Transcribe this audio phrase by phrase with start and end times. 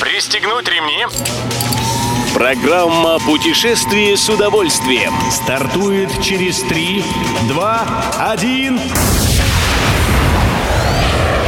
[0.00, 1.06] Пристегнуть ремни.
[2.34, 7.02] Программа «Путешествие с удовольствием» стартует через 3,
[7.48, 7.86] 2,
[8.32, 8.80] 1...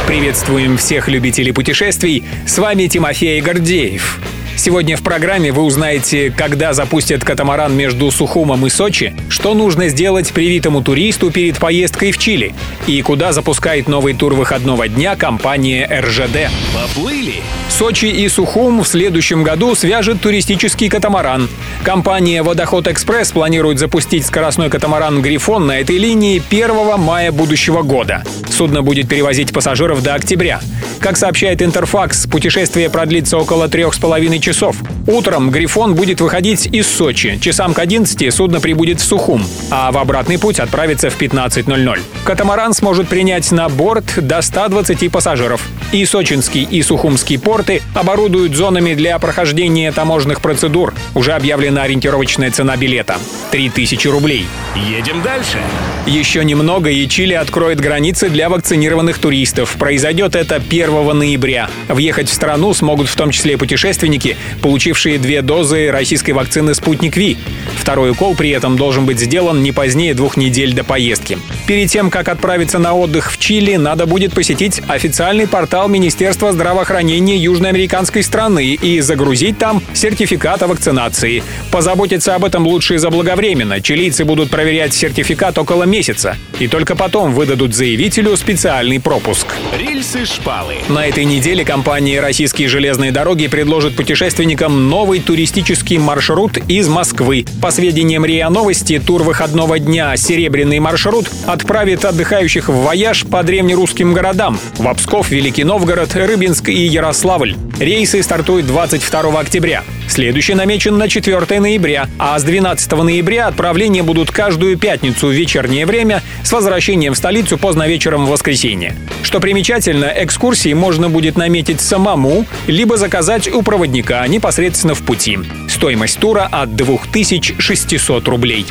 [0.07, 2.23] Приветствуем всех любителей путешествий.
[2.47, 4.19] С вами Тимофей Гордеев.
[4.59, 10.33] Сегодня в программе вы узнаете, когда запустят катамаран между Сухумом и Сочи, что нужно сделать
[10.33, 12.55] привитому туристу перед поездкой в Чили
[12.87, 16.51] и куда запускает новый тур выходного дня компания РЖД.
[16.73, 17.35] Поплыли!
[17.79, 21.47] Сочи и Сухум в следующем году свяжет туристический катамаран.
[21.81, 28.25] Компания «Водоход Экспресс» планирует запустить скоростной катамаран «Грифон» на этой линии 1 мая будущего года.
[28.49, 30.59] Судно будет перевозить пассажиров до октября.
[30.99, 34.75] Как сообщает Интерфакс, путешествие продлится около трех с половиной часов.
[35.07, 37.39] Утром «Грифон» будет выходить из Сочи.
[37.41, 41.99] Часам к 11 судно прибудет в Сухум, а в обратный путь отправится в 15.00.
[42.25, 45.61] Катамаран сможет принять на борт до 120 пассажиров.
[45.93, 50.93] И сочинский, и сухумский порты оборудуют зонами для прохождения таможенных процедур.
[51.13, 53.17] Уже объявлена ориентировочная цена билета—
[53.51, 54.47] 3000 рублей.
[54.75, 55.59] Едем дальше.
[56.07, 59.75] Еще немного, и Чили откроет границы для вакцинированных туристов.
[59.77, 61.69] Произойдет это 1 ноября.
[61.87, 67.37] Въехать в страну смогут в том числе путешественники, получившие две дозы российской вакцины «Спутник Ви».
[67.77, 71.37] Второй укол при этом должен быть сделан не позднее двух недель до поездки.
[71.67, 77.37] Перед тем, как отправиться на отдых в Чили, надо будет посетить официальный портал Министерства здравоохранения
[77.49, 81.43] южноамериканской страны и загрузить там сертификат о вакцинации.
[81.71, 83.81] Позаботиться об этом лучше заблаговременно.
[83.81, 86.37] Чилийцы будут проверять сертификат около месяца.
[86.59, 89.47] И только потом выдадут заявителю специальный пропуск.
[89.77, 90.75] Рельсы-шпалы.
[90.87, 97.45] На этой неделе компания «Российские железные дороги» предложит путешественникам новый туристический маршрут из Москвы.
[97.61, 104.13] По сведениям РИА Новости, тур выходного дня «Серебряный маршрут» отправит отдыхающих в вояж по древнерусским
[104.13, 106.87] городам– в Псков, Великий Новгород, Рыбинск и
[107.39, 107.55] Ярославль.
[107.79, 109.83] Рейсы стартуют 22 октября.
[110.07, 115.85] Следующий намечен на 4 ноября, а с 12 ноября отправления будут каждую пятницу в вечернее
[115.85, 118.95] время с возвращением в столицу поздно вечером в воскресенье.
[119.23, 125.37] Что примечательно, экскурсии можно будет наметить самому, либо заказать у проводника непосредственно в пути.
[125.79, 128.65] Стоимость тура от 2600 рублей.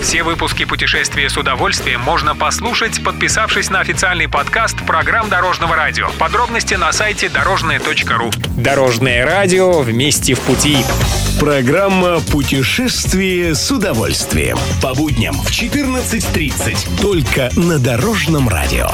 [0.00, 6.08] Все выпуски «Путешествия с удовольствием» можно послушать, подписавшись на официальный подкаст программ Дорожного радио.
[6.18, 8.30] Подробности на сайте дорожное.ру.
[8.56, 10.78] Дорожное радио вместе в пути.
[11.38, 14.56] Программа «Путешествие с удовольствием».
[14.80, 17.02] По будням в 14.30.
[17.02, 18.88] Только на Дорожном радио.